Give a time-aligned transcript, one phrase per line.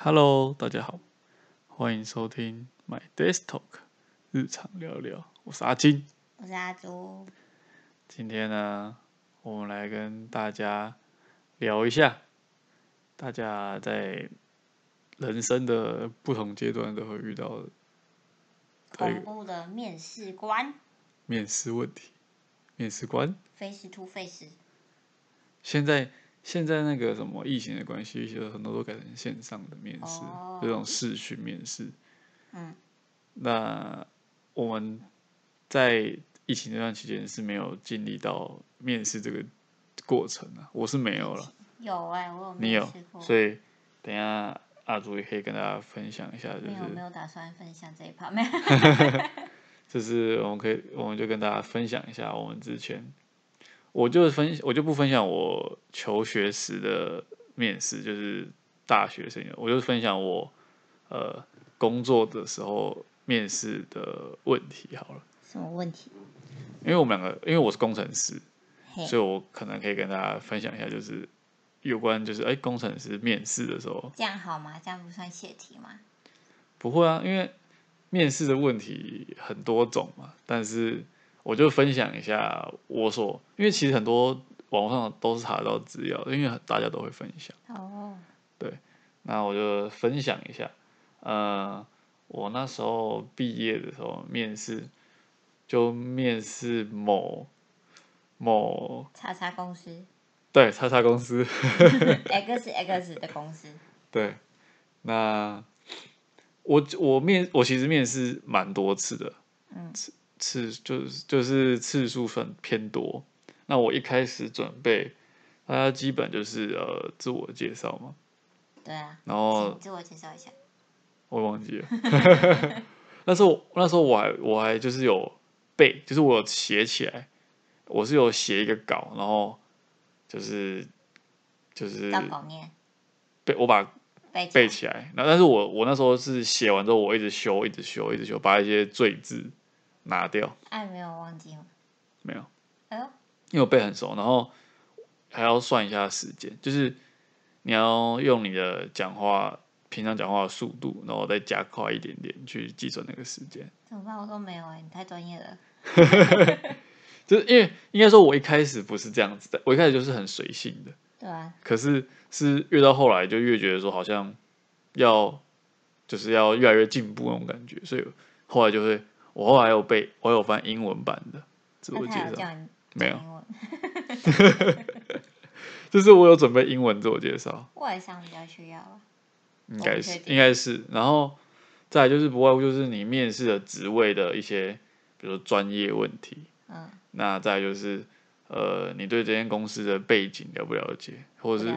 [0.00, 1.00] Hello，大家好，
[1.66, 3.80] 欢迎收听 My Desk Talk
[4.30, 6.06] 日常聊聊，我是阿金。
[6.36, 7.26] 我是阿朱，
[8.06, 8.96] 今天呢，
[9.42, 10.94] 我们来跟大家
[11.58, 12.18] 聊一下，
[13.16, 14.30] 大家在
[15.16, 17.64] 人生的不同阶段都会遇到
[18.96, 20.74] 恐怖的面试官
[21.26, 22.12] 面试问题。
[22.76, 24.46] 面试官，face to face，
[25.64, 26.12] 现在
[26.48, 30.58] 现在那个什么疫情的关系，就很多都改成线上的面试，哦。
[30.62, 31.92] 这种视讯面试。
[32.52, 32.74] 嗯，
[33.34, 34.06] 那
[34.54, 34.98] 我们
[35.68, 39.44] 在疫情这段期间是没有经历到面试这个
[40.06, 42.88] 过程啊，我是没有了，有哎、我有你有？
[43.20, 43.58] 所以
[44.00, 48.48] 等一下阿朱也可以跟大家分享一下，就没有没有打算分享这一趴，没有，
[49.86, 53.04] 就是我们可以，我们就跟大家分享一下我们之前，
[53.92, 57.24] 我就分我就不分享我求学时的
[57.54, 58.48] 面试，就是
[58.86, 60.52] 大学生，我就分享我
[61.08, 61.44] 呃
[61.76, 65.22] 工作的时候面试的问题好了。
[65.44, 66.10] 什么问题？
[66.84, 68.40] 因为我们两个，因为我是工程师，
[69.06, 71.28] 所以我可能可以跟大家分享一下，就是
[71.82, 74.80] 有关就是哎、工程师面试的时候，这样好吗？
[74.84, 75.98] 这样不算泄题吗？
[76.78, 77.50] 不会啊，因为
[78.10, 81.04] 面试的问题很多种嘛，但是
[81.48, 88.18] 我就分享一下我所，因为其实很多网络上都是查得到资料，因为大家都会分享，哦，
[89.22, 90.70] 那我就分享一下，
[91.20, 91.86] 呃，
[92.26, 94.90] 我那时候毕业的时候面试，
[95.66, 97.46] 就面试某
[98.36, 100.04] 某叉叉公司。
[100.52, 101.46] 对叉叉公司。
[102.28, 103.68] X X 的公司，
[104.12, 104.34] 对，
[105.00, 105.64] 那
[106.64, 109.32] 我我面我其实面试蛮多次的，
[109.74, 109.90] 嗯
[110.38, 113.24] 次次就是就是次数分偏多。
[113.66, 115.12] 那我一开始准备，
[115.66, 118.14] 大家基本就是呃自我介绍嘛，
[118.82, 120.50] 对啊，然后自我介绍一下。
[121.28, 121.88] 我忘记了，
[123.26, 125.30] 那时候那时候我还我还就是有
[125.76, 127.28] 背，就是我有写起来，
[127.86, 129.60] 我是有写一个稿，然后
[130.26, 130.86] 就是
[131.74, 132.10] 就是
[133.44, 133.82] 背我把
[134.32, 135.12] 背背起起来。
[135.14, 139.50] 然后，但是我我那时候是写完之后，我一直修，一直修，一直修，把一些赘字
[140.08, 141.64] 拿掉，来，哎，没有忘记吗？
[142.22, 142.44] 没有，
[142.88, 143.04] 哎呦，
[143.52, 144.50] 因为我背很熟，然后
[145.30, 146.96] 还要算一下时间，就是
[147.62, 149.58] 你要用你的讲话
[149.88, 153.70] 平常讲话的速度，然后再加快一点点去计算那个时间。
[153.88, 154.16] 怎么办？
[154.16, 155.58] 我说没有哎、你太专业了。
[157.26, 164.34] 就是因为应该说，我一开始不是这样子的，我一开始就是很随性的，对啊，可是是越到后来就越觉得说好像
[164.94, 165.38] 要
[166.06, 168.04] 就是要越来越进步那种感觉，所以
[168.46, 169.02] 后来就会
[169.38, 171.40] 我后来有背我有翻英文版的
[171.80, 172.44] 自我介绍，
[172.94, 173.44] 没有。
[175.90, 179.00] 就是我有准备英文自我介绍，外商比较需要吧。
[179.68, 181.38] 应该是应该是，然后
[181.88, 184.72] 再来就是不外乎就是你面试的职位的一些，
[185.18, 186.38] 比如说专业问题，
[186.68, 188.04] 嗯，那再来就是
[188.48, 191.72] 呃你对这间公司的背景了不了解，或者是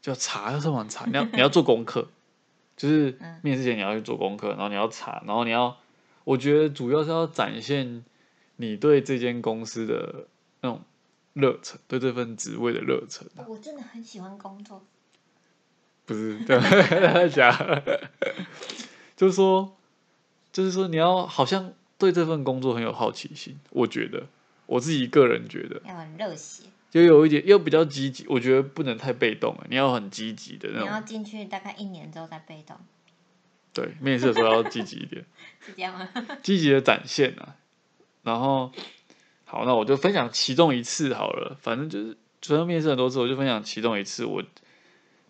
[0.00, 2.08] 就查要上网查，你要你要做功课，
[2.76, 3.40] 就是嗯。
[3.42, 5.76] 面试前你要去做功课，然后你要查，然后你要，
[6.24, 8.04] 我觉得主要是要展现
[8.56, 10.26] 你对这间公司的
[10.60, 10.82] 那种
[11.32, 14.84] 热忱，对这份职位的热忱啊，我真的很喜欢工作。
[16.04, 17.28] 不是对吧？
[17.28, 18.10] 假的，
[19.16, 19.76] 就是说，
[20.52, 24.26] 就是说你要好像对这份工作很有好奇心，我觉得
[24.66, 32.76] 我自己个人觉得，要很热血，就有一点又比较积极，我觉得不能太被动了，你要很积极的那种你要种，进去大概一年之后再被动，
[33.72, 35.24] 对，面试的时候要积极一点。
[35.60, 36.08] 是这样吗？
[36.42, 37.56] 积极的展现啊。
[38.22, 38.70] 然后，
[39.44, 41.56] 好，那我就分享其中一次好了。
[41.60, 44.24] 反正就是，主要面试很多次，我就分享其中一次。
[44.24, 44.42] 我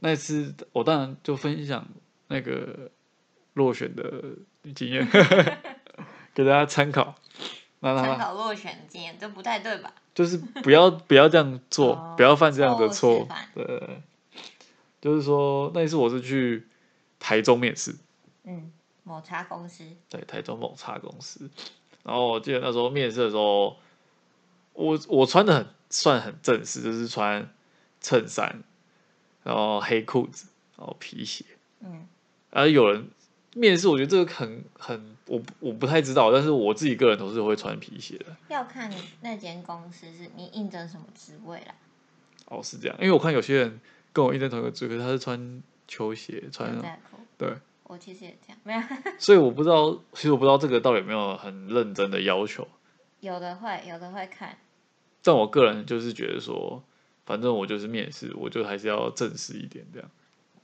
[0.01, 1.87] 那一次，我当然就分享
[2.29, 2.91] 那个
[3.55, 4.23] 落选的
[4.75, 5.07] 经验，
[6.35, 7.15] 给大家参考。
[7.81, 9.93] 那参考落选经验，这不太对吧？
[10.15, 14.01] 就是不要不要这样做，哦不要犯这样的错对
[15.01, 16.67] 就是说那一次我是去
[17.19, 17.97] 台中面试，
[18.45, 18.73] 嗯，
[19.05, 21.49] 某茶公司，对，台中某茶公司。
[22.03, 23.77] 然后我记得那时候面试的时候，
[24.73, 27.49] 我我穿的很算很正式，就是穿
[28.01, 28.63] 衬衫，
[29.45, 31.45] 然后黑裤子，然后皮鞋。
[31.81, 32.07] 嗯，
[32.51, 33.09] 而有人
[33.55, 38.37] 面试，我觉得这个很很，我我不太知道，但是我自己个人都是会穿皮鞋的。
[38.49, 41.75] 要看你那间公司是你应征什么职位啦。
[42.47, 43.81] 哦，是这样，因为我看有些人
[44.13, 48.81] 跟我应征同一个职位，他是穿球鞋，穿牛仔裤，对，我其实也这样，没有，
[49.19, 52.67] 所以我不知道，其实我不知道这个到底有没有很认真的要求。
[53.21, 54.59] 有的会，有的会看，
[55.23, 56.83] 但我个人就是觉得说，
[57.25, 60.11] 反正我就是面试，我就还是要正式一点这样。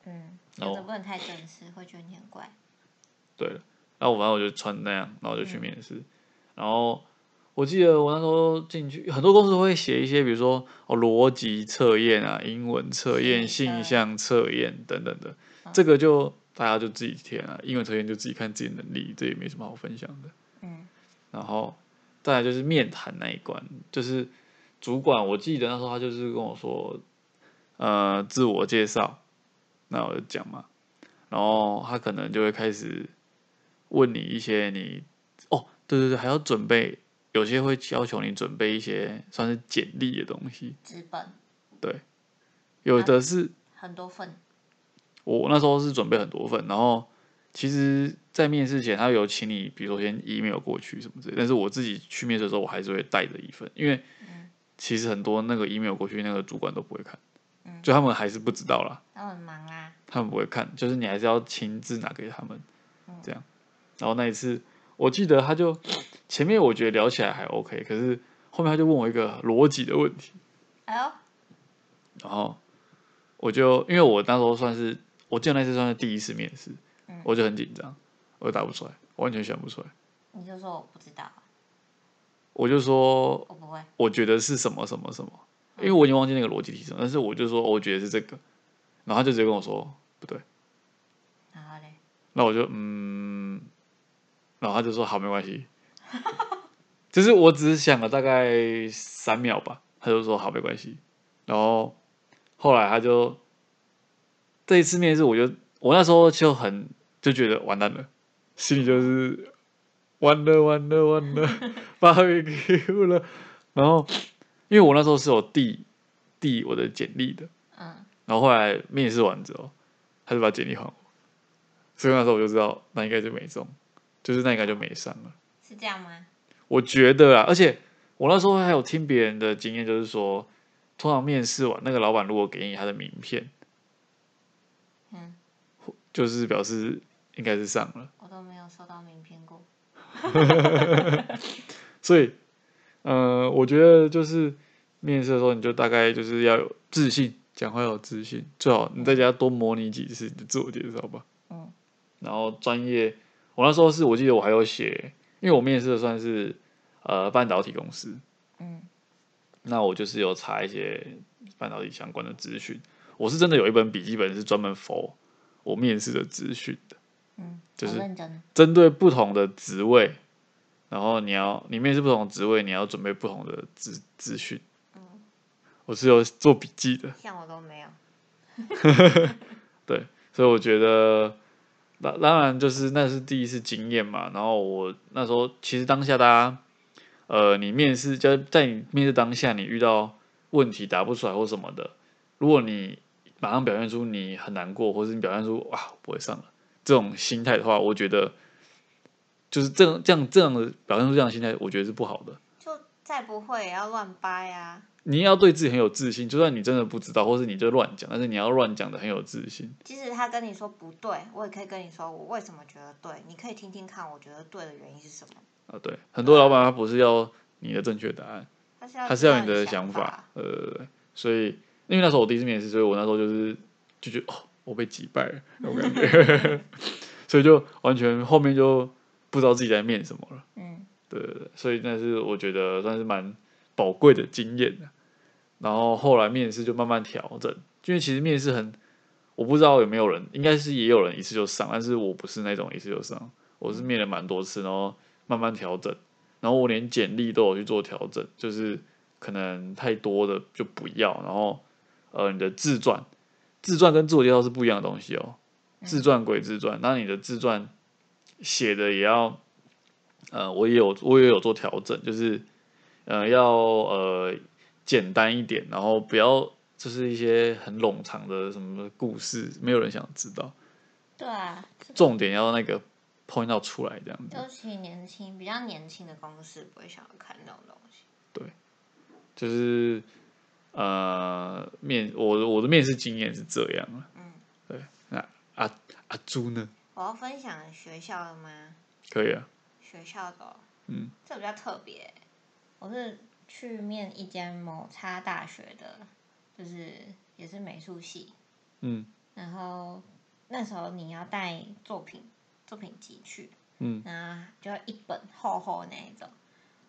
[0.07, 2.51] 嗯，有的不能太正式，会觉得你很怪。
[3.37, 3.61] 对了，
[3.99, 6.03] 然后我反正我就穿那样，然后我就去面试。
[6.55, 7.05] 然后
[7.55, 17.61] 我记得我那时候进去，很多公司会写一些，比如说哦逻辑测验啊、英文测验、性向测验等等的，嗯这个就大家就自己填啊。
[17.63, 20.29] 英文测验就自己看自己能力，这也没什么好分享的。
[20.63, 20.89] 嗯
[21.31, 21.79] 然后
[22.25, 23.63] 再来就是面谈那一关，
[23.93, 24.27] 就是
[24.81, 26.99] 主管，我记得那时候他就是跟我说，
[27.77, 29.23] 呃，自我介绍，
[29.87, 30.65] 那我就讲嘛，
[31.29, 33.09] 然后他可能就会开始
[33.91, 35.05] 问你一些你，
[35.51, 36.99] 哦，对对对，还要准备，
[37.31, 41.25] 有些会要求你准备一些算是简历的东西，纸本
[41.81, 42.01] 对
[42.83, 44.35] 有的是很多份，
[45.37, 47.07] 我那时候是准备很多份，然后
[47.53, 54.03] 其实，在面试前他有请你，比如说先 email 过去什么之类，但是我自己去面试的时候，我还是会带着一份，因为
[54.79, 57.19] 其实很多那个 email 过去，那个主管都不会看，
[57.83, 59.93] 就他们还是不知道啦，他们很忙啊。
[60.07, 62.59] 他们不会看，就是你还是要亲自拿给他们，
[63.23, 63.43] 这样。
[63.99, 64.63] 然后那一次，
[64.97, 65.79] 我记得他就
[66.29, 70.33] 前面我觉得聊起来还 OK，可是后面他就问我一个逻辑的问题，
[70.87, 71.13] 哎呦，
[72.23, 72.57] 然后
[73.37, 74.97] 我就因为我那时候算是，
[75.29, 76.71] 我记得那次算是第一次面试，
[77.23, 77.95] 我就很紧张，
[78.39, 79.87] 我就答不出来，完全想不出来。
[80.33, 81.31] 你就说我不知道，
[82.53, 83.81] 我就说我不会。
[83.97, 85.31] 我觉得是什么什么什么，
[85.79, 88.39] 因为我已经忘记那个逻辑题什么，但是我就说我觉得是这个，
[89.05, 90.39] 然后他就直接跟我说不对，
[91.53, 91.95] 然后嘞，
[92.35, 93.61] 那我就嗯，
[94.61, 95.67] 然后他就说好没关系，
[97.11, 100.99] 就是我只是想了大概三秒吧，他就说好没关系，
[101.47, 101.97] 然后
[102.57, 103.37] 后来他就
[104.69, 105.51] 这一次面试，我就
[105.81, 106.91] 我那时候就很
[107.23, 108.07] 就觉得完蛋了，
[108.55, 109.51] 心里就是
[110.19, 111.49] 完了完了完了
[111.99, 113.25] ，barbecue 了，
[113.73, 114.07] 然后
[114.69, 115.87] 因为我那时候是有递
[116.39, 117.49] 递我的简历的，
[117.79, 119.71] 嗯，然后后来面试完之后，
[120.27, 120.93] 他就把简历还我，
[121.97, 123.67] 所以那时候我就知道那应该就没中，
[124.23, 125.33] 就是那应该就没上了。
[125.67, 126.27] 是这样吗？
[126.69, 127.79] 我觉得啊，而且
[128.19, 130.47] 我那时候还有听别人的经验，就是说，
[130.99, 133.49] 通常面试完那个老板如果给你他的名片，
[135.13, 135.35] 嗯，
[136.13, 137.01] 就是表示
[137.37, 138.11] 应该是上了。
[138.19, 139.65] 我都没有收到名片过。
[142.03, 142.33] 所以，
[143.03, 144.55] 呃，我觉得就是
[145.01, 151.25] 面试的时候，你就大概就是要有自信，讲话要有自信，最好你在家多模拟几次你的自我介绍吧。
[151.51, 151.71] 嗯。
[152.21, 153.17] 然后专业，
[153.55, 156.57] 我那时候是我记得我还有写，因为我面试的算是
[157.03, 158.19] 呃半导体公司，
[158.59, 158.83] 嗯
[159.63, 161.19] 那我就是有查一些
[161.59, 162.81] 半导体相关的资讯。
[163.19, 165.13] 我是真的有一本笔记本是专门 for
[165.65, 166.97] 我面试的资讯的，
[167.37, 168.01] 嗯，就是。
[168.55, 170.15] 针对不同的职位，
[170.89, 174.59] 然后你要你面试不同的职位，你要准备不同的资资讯。
[174.97, 175.03] 嗯
[175.85, 177.89] 我是有做笔记的，像我都没有。
[179.87, 180.05] 对，
[180.35, 181.35] 所以我觉得，
[182.03, 184.31] 当当然就是那是第一次经验嘛。
[184.35, 186.59] 然后我那时候其实当下大家，
[187.29, 190.19] 呃，你面试就在你面试当下，你遇到
[190.51, 191.93] 问题答不出来或什么的，
[192.37, 192.99] 如果你
[193.41, 196.45] 马上表现出你很难过，或者你表现出哇不会上了
[196.85, 198.33] 这种心态的话，我觉得
[199.51, 202.33] 就是这样这样这样的表现出这样的心态，我觉得是不好的。
[202.59, 204.83] 就再不会也要乱掰啊。
[205.05, 209.75] 你要对自己很有自信，就算你真的不知道，或是你就乱讲，但是你要乱讲的很有自信。
[209.83, 215.41] 即使他跟你说不对，我也可以跟你说我为什么觉得对，你可以听听看，我觉得对的原因是什么。
[215.69, 217.31] 啊，对，很多老板他不是要
[217.61, 218.47] 你的正确答案，
[218.81, 223.57] 他是要你的想想法，呃，所以因为那时候我第一次面试，所以我那时候就是
[224.01, 226.61] 就觉得哦，我被击败了那种感觉，
[227.27, 228.89] 所以就完全后面就
[229.31, 230.45] 不知道自己在面什么了。
[230.57, 233.35] 嗯对对对，所以那是我觉得算是蛮
[233.75, 234.89] 宝贵的经验的。
[235.59, 237.51] 然后后来面试就慢慢调整，
[237.87, 238.73] 因为其实面试很，
[239.35, 244.95] 我不知道有没有人，应该是也有人一次就上，但是我不是那种一次就上，我是面了蛮多次，然后
[245.27, 245.97] 慢慢调整，
[246.41, 248.79] 然后我连简历都有去做调整，就是
[249.19, 251.59] 可能太多的就不要，然后
[252.11, 253.05] 呃你的自传，
[253.63, 255.37] 自传跟自我介绍是不一样的东西哦，
[255.85, 257.69] 自传归自传，那你的自传
[258.41, 259.41] 写的也要，
[260.31, 262.43] 呃，我也有我也有做调整，就是
[263.05, 264.35] 呃要呃
[264.85, 270.53] 简单一点，然后不要就是一些很冗长的什么故事，没有人想知道，
[271.17, 272.81] 对啊，重点要那个
[273.27, 274.37] point out 出来这样子。
[274.37, 278.05] 尤其年轻比较年轻的公司不会想要看这种东西。
[278.33, 278.47] 对
[279.35, 280.03] 就是
[280.73, 284.33] 呃面我我的面试经验是这样啊，嗯，
[284.69, 285.19] 对，那
[285.55, 285.71] 阿
[286.09, 286.69] 阿朱呢？
[286.95, 288.75] 我要分享学校的吗？
[289.11, 289.49] 可以啊，
[289.81, 290.57] 学校的哦、
[290.87, 292.13] 嗯，这比较特别。
[292.79, 296.07] 我是去面一间某差大学的，
[296.57, 296.93] 就是
[297.37, 298.33] 也是美术系。
[298.81, 300.03] 嗯，然后
[300.49, 302.23] 那时候你要带作品
[302.67, 306.29] 作品集去，嗯，那就要一本厚厚的那一种，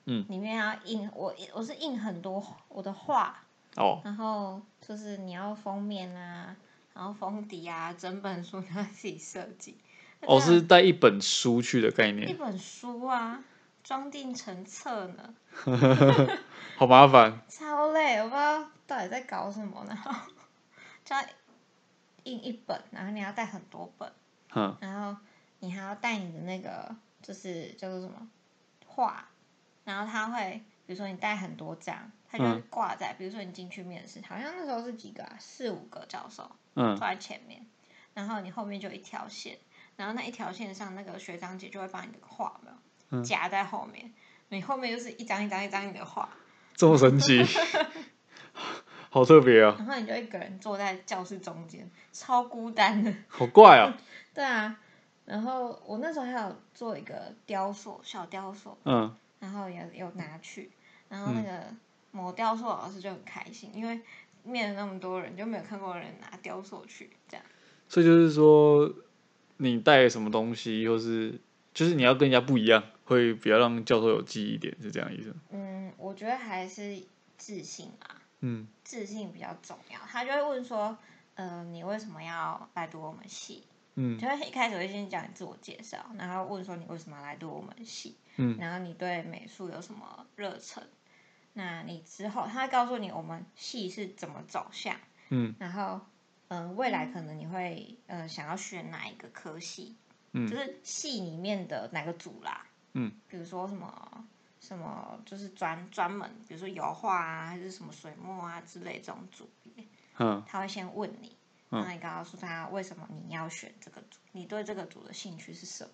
[0.06, 3.44] 嗯，里面要印我我是印很多我的画，
[3.76, 6.56] 哦，然后就是你要封面啊，
[6.94, 9.78] 然后封底啊，整本书你要自己设计。
[10.22, 12.30] 哦，是带一本书去的概念。
[12.30, 13.42] 一，本书啊，
[13.84, 15.34] 装订成册呢，
[16.76, 17.42] 好麻烦。
[17.48, 20.12] 超累，我不知道到底在搞什么，然后
[21.06, 21.24] 就要
[22.24, 24.12] 印一本，然后你要带很多本，
[24.54, 25.18] 嗯然后
[25.60, 28.28] 你还要带你的那个就是叫做什么
[28.86, 29.26] 画，
[29.86, 37.66] 然后他会，比如说你带很多张，他就挂在，比如说你进去面试，好像那时候是几个啊，四五个教授嗯坐在前面，
[38.14, 39.58] 然后你后面就一条线，
[39.96, 42.78] 然后那一条线上那个学长姐就会把你的画有没有
[43.20, 44.14] 嗯夹在后面，
[44.50, 46.30] 你后面就是一张一张一张你的画，
[46.76, 47.44] 这么神奇，
[49.10, 53.12] 好特别啊，然后你就一个人坐在教室中间，超孤单的。
[53.28, 53.98] 好怪啊。
[54.34, 54.80] 对啊，
[55.26, 60.72] 然后我那时候还有做一个雕塑，小雕塑，嗯，然后也有拿去，
[61.10, 61.74] 然后那个
[62.12, 64.00] 某雕塑老师就很开心，因为
[64.44, 67.46] 面了那么多人，就没有看过人拿雕塑去这样。
[67.88, 68.92] 所以就是说，
[69.58, 71.40] 你带什么东西，或是
[71.74, 75.36] 就是你要跟人家不一样，会比较让教授有记忆点，是这样意思？
[75.52, 77.02] 嗯，我觉得还是
[77.38, 80.00] 自信啊，嗯自信比较重要。
[80.08, 80.98] 他就会问说，
[81.36, 83.64] 呃，你为什么要来读我们系？
[83.96, 90.82] 嗯就会一开始会先讲你自我介绍，然后问说你为什么要来读我们系，嗯然后你对美术有什么热忱？
[91.54, 94.96] 那你之后他会告诉你我们系是怎么走向，
[95.30, 95.56] 嗯。
[95.60, 96.00] 然后
[96.48, 99.96] 嗯、呃未来可能你会呃想要选哪一个科系，
[100.32, 100.48] 嗯。
[100.48, 104.26] 就是系里面的哪个组啦，嗯，比如说什么
[104.60, 109.86] 什么就是专专门，比如说油画啊，还是什么水墨啊之类这种组别，
[110.18, 110.44] 嗯。
[110.48, 111.36] 他会先问你，
[111.72, 111.80] 嗯。
[111.80, 115.90] 然后你告诉他为什么你要选这个组，你对这个组的兴趣是什么，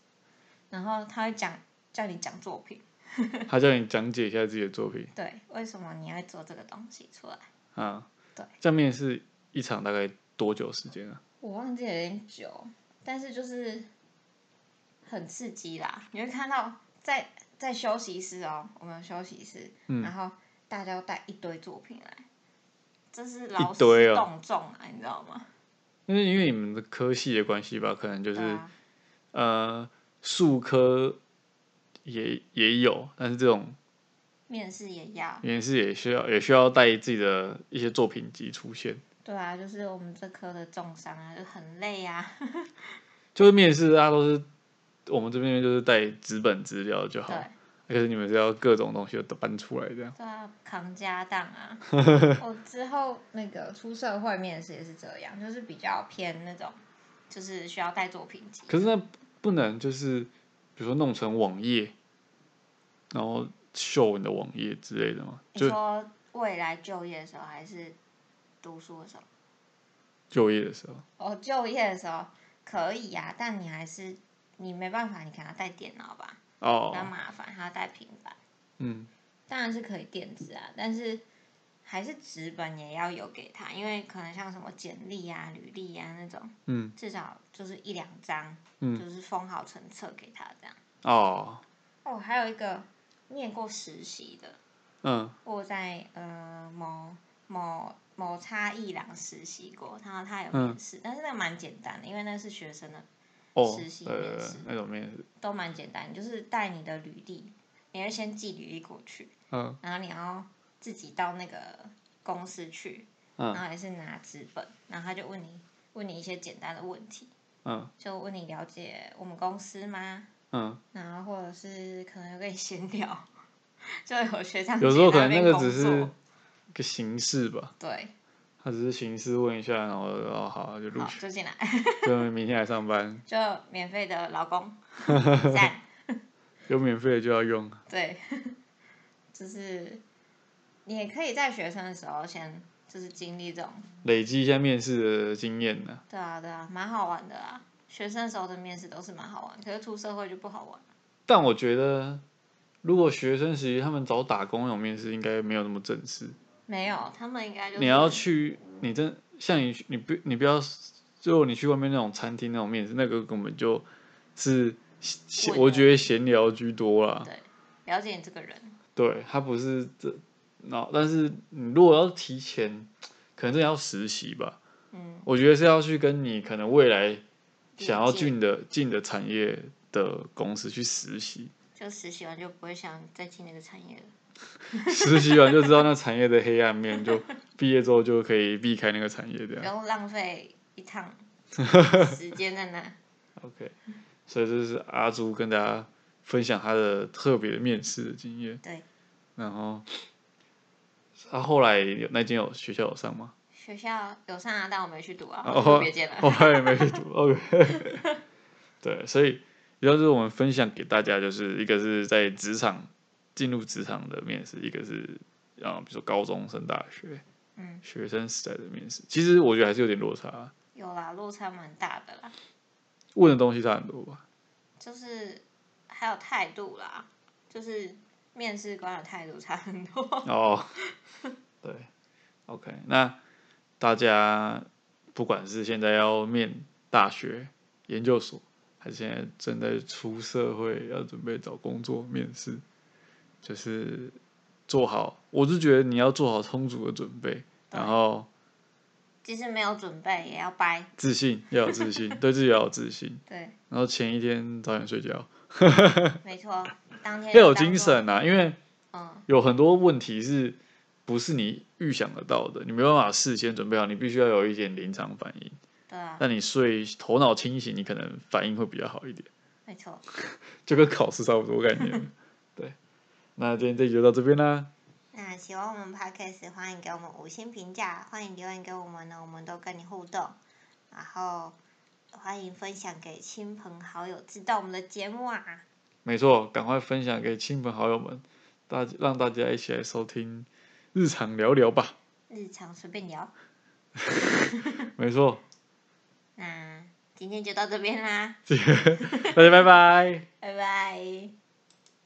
[0.70, 1.60] 然后他会讲
[1.94, 2.82] 叫你讲作品，
[3.48, 7.38] 他叫你讲解一下自己的作品对，为什么你要做这个东西出来？
[7.76, 8.08] 啊。
[8.36, 11.22] 对，这面试一场大概多久时间啊？
[11.40, 12.68] 我忘记有点久，
[13.04, 13.82] 但是就是
[15.10, 16.04] 很刺激啦。
[16.12, 20.30] 你会看到在在休息室哦，我们有休息室，嗯然后
[20.68, 22.18] 大家都带一堆作品来，
[23.14, 23.80] 这是劳师
[24.14, 25.46] 动众啊，你知道吗？
[26.08, 28.72] 因为因为你们的科系的关系吧，可能就是、啊，
[29.32, 29.90] 呃
[30.22, 31.20] 数科
[32.06, 33.74] 也也有，但是这种
[34.48, 38.96] 面试也要，面试也需要也需要带自己的一些作品集出现。
[39.24, 42.26] 对啊，就是我们这科的重伤啊，就很累啊。
[43.34, 44.42] 就是面试，大家都是
[45.10, 47.34] 我们这边就是带纸本资料就好
[47.88, 50.14] 对，可是你们是要各种东西都搬出来这样。
[50.16, 51.78] 对啊，扛家当啊。
[51.92, 56.72] 我之后那个出社会面试也是这样，就是比较偏那种，
[57.28, 58.62] 就是需要带作品集。
[58.68, 59.02] 可是那
[59.42, 60.26] 不能就是
[60.76, 61.92] 比如说弄成网页，
[63.12, 67.94] 然后秀你的网页之类的嘛，就你说未来就业的时候还是
[68.62, 69.24] 读书的时候？
[70.30, 70.94] 就业的时候。
[71.18, 72.26] 哦，就业的时候
[72.64, 74.16] 可以呀、但你还是
[74.58, 78.36] 你没办法，你可能要带电脑吧，比较哦，麻烦，还要带平板。
[78.80, 79.08] 嗯
[79.48, 81.20] 当然是可以电子啊，但是
[81.88, 86.92] 还是纸本也要有给他，因为可能像什么简历啊、履历啊那种，嗯。
[86.98, 89.00] 至少就是一两张，嗯。
[89.00, 90.76] 就是封好成册给他这样。
[91.04, 91.58] 哦，
[92.04, 92.82] 哦，还有一个
[93.28, 94.56] 念过实习的，
[95.04, 95.30] 嗯。
[95.44, 97.16] 我在呃某
[97.48, 100.70] 某某差一两实习过，然后他有嗯。
[100.70, 103.06] 面试，但是那个蛮简单的，因为那是学生的，
[103.54, 107.54] 哦实，习呃面试，那种面试，都蛮简单，就是带你的履历，
[107.92, 109.78] 你要先寄履历过去，嗯。
[109.82, 110.44] 然后你要
[110.80, 111.58] 自己到那个
[112.24, 113.06] 公司去，
[113.38, 113.54] 嗯。
[113.54, 115.60] 然后也是拿纸本，然后他就问你
[115.94, 117.28] 问你一些简单的问题，
[117.64, 117.88] 嗯。
[117.98, 120.28] 就问你了解我们公司吗？
[120.52, 123.28] 嗯，然后或者是可能有跟你闲聊，
[124.06, 126.08] 就有学长有时候可能那个只是
[126.74, 128.08] 个形式吧，对，
[128.64, 131.52] 他只是形式问一下，然后哦好就录取，好就进来，
[132.04, 133.38] 就明天来上班， 就
[133.70, 134.78] 免费的老公，
[135.54, 135.82] 赞，
[136.70, 137.70] 有免费的就要用。
[137.90, 138.16] 对，
[139.34, 140.00] 就是
[140.86, 143.72] 你也可以在学生的时候先就是经历这种，
[144.04, 146.00] 累积一下面试的经验呢。
[146.10, 147.62] 对啊对啊，蛮好玩的啦。
[147.88, 150.80] 学生时候的面试都是蛮好玩，可是出社会就不好玩。
[151.26, 152.20] 但我觉得，
[152.82, 156.30] 如果学生时期他们找打工那种面试，应该没有那么正式。
[156.66, 160.60] 没有，他们应该就是你要去，你真像你，你不你不要，
[161.24, 163.84] 如果你去外面那种餐厅那种面试，那个根本就
[164.36, 164.76] 是
[165.58, 167.24] 我觉得闲聊居多啦。
[167.24, 167.40] 对
[167.86, 168.56] 了解你这个人，
[168.94, 170.16] 对，他不是这，
[170.68, 172.88] 那但是你如果要提前，
[173.36, 174.62] 可能真的要实习吧。
[174.92, 177.18] 嗯，我觉得是要去跟你可能未来
[177.78, 179.58] 想要进的进的产业
[179.92, 187.22] 的公司去实习，就实习完就不会想再进那个产业了，实习完就知道那产业的黑暗面，就
[187.58, 189.62] 毕业之后就可以避开那个产业这样。
[189.62, 191.14] 不用浪费一趟
[191.52, 192.94] 时间在那。
[193.44, 193.72] OK，
[194.26, 195.88] 所以这是阿朱跟大家
[196.24, 198.58] 分享他的特别的面试的经验。
[198.58, 198.82] 对。
[199.36, 199.84] 然后，
[201.32, 203.34] 他、后来有那间有学校有上吗？
[203.54, 206.16] 学校有上啊，但我没去读啊，哦我就别见了。
[206.22, 207.12] 后来也没去读。
[207.14, 207.40] OK。
[208.82, 209.42] 对，所以
[209.80, 212.86] 以上就是我们分享给大家，就是一个是在职场
[213.34, 215.20] 进入职场的面试，一个是
[215.64, 217.20] 啊，比如说高中升大学，
[217.56, 219.02] 嗯，学生时代的面试。
[219.08, 222.32] 其实我觉得还是有点落差，有啦，落差蛮大的啦，
[223.16, 224.26] 问的东西差很多吧。
[224.78, 225.42] 就是
[225.88, 227.08] 还有态度啦，
[227.50, 227.96] 就是
[228.36, 230.04] 面试官的态度差很多。
[230.28, 230.66] 哦，
[231.62, 231.74] 对
[232.46, 233.18] ，OK，那
[233.80, 234.64] 大家
[235.14, 236.54] 不管是现在要面
[236.90, 237.48] 大学、
[237.88, 238.42] 研究所，
[238.78, 242.60] 还是现在正在出社会要准备找工作面试，
[243.42, 244.12] 就是
[244.68, 248.28] 做好，我是觉得你要做好充足的准备，然后
[249.24, 250.86] 即使没有准备，也要掰。
[250.98, 255.28] 自信要有自信，对自己要有自信，对，然后前一天早点睡觉，
[256.24, 256.64] 没错，
[257.06, 257.78] 当天要有精。
[257.78, 258.52] 神啊，因为
[258.94, 260.56] 嗯，有很多问题是
[261.06, 262.64] 不是你预想得到的？
[262.66, 265.52] 你没办法事先准备好，你必须要有一点临场反应。
[265.88, 269.24] 对啊，那你睡头脑清醒，你可能反应会比较好一点，
[269.66, 270.02] 没错。
[270.66, 272.10] 就跟考试差不多概念。
[272.56, 272.74] 对，
[273.36, 274.66] 那今天这集就到这边啦。
[275.12, 280.28] 那喜欢我们 podcast，欢迎给我们五星评价，欢迎留言给我们呢，我们都跟你互动。
[280.90, 281.54] 然后
[282.12, 285.44] 欢迎分享给亲朋好友知道我们的节目啊。
[286.08, 288.22] 没错，赶快分享给亲朋好友们，
[288.68, 290.46] 大让大家一起来收听
[290.94, 291.96] 日常聊聊吧。
[292.30, 293.28] 日常随便聊。
[294.98, 295.40] 没错，
[296.36, 296.84] 那
[297.16, 298.36] 今天就到这边啦，
[299.36, 300.22] 大家拜拜。
[300.40, 301.45] 拜拜。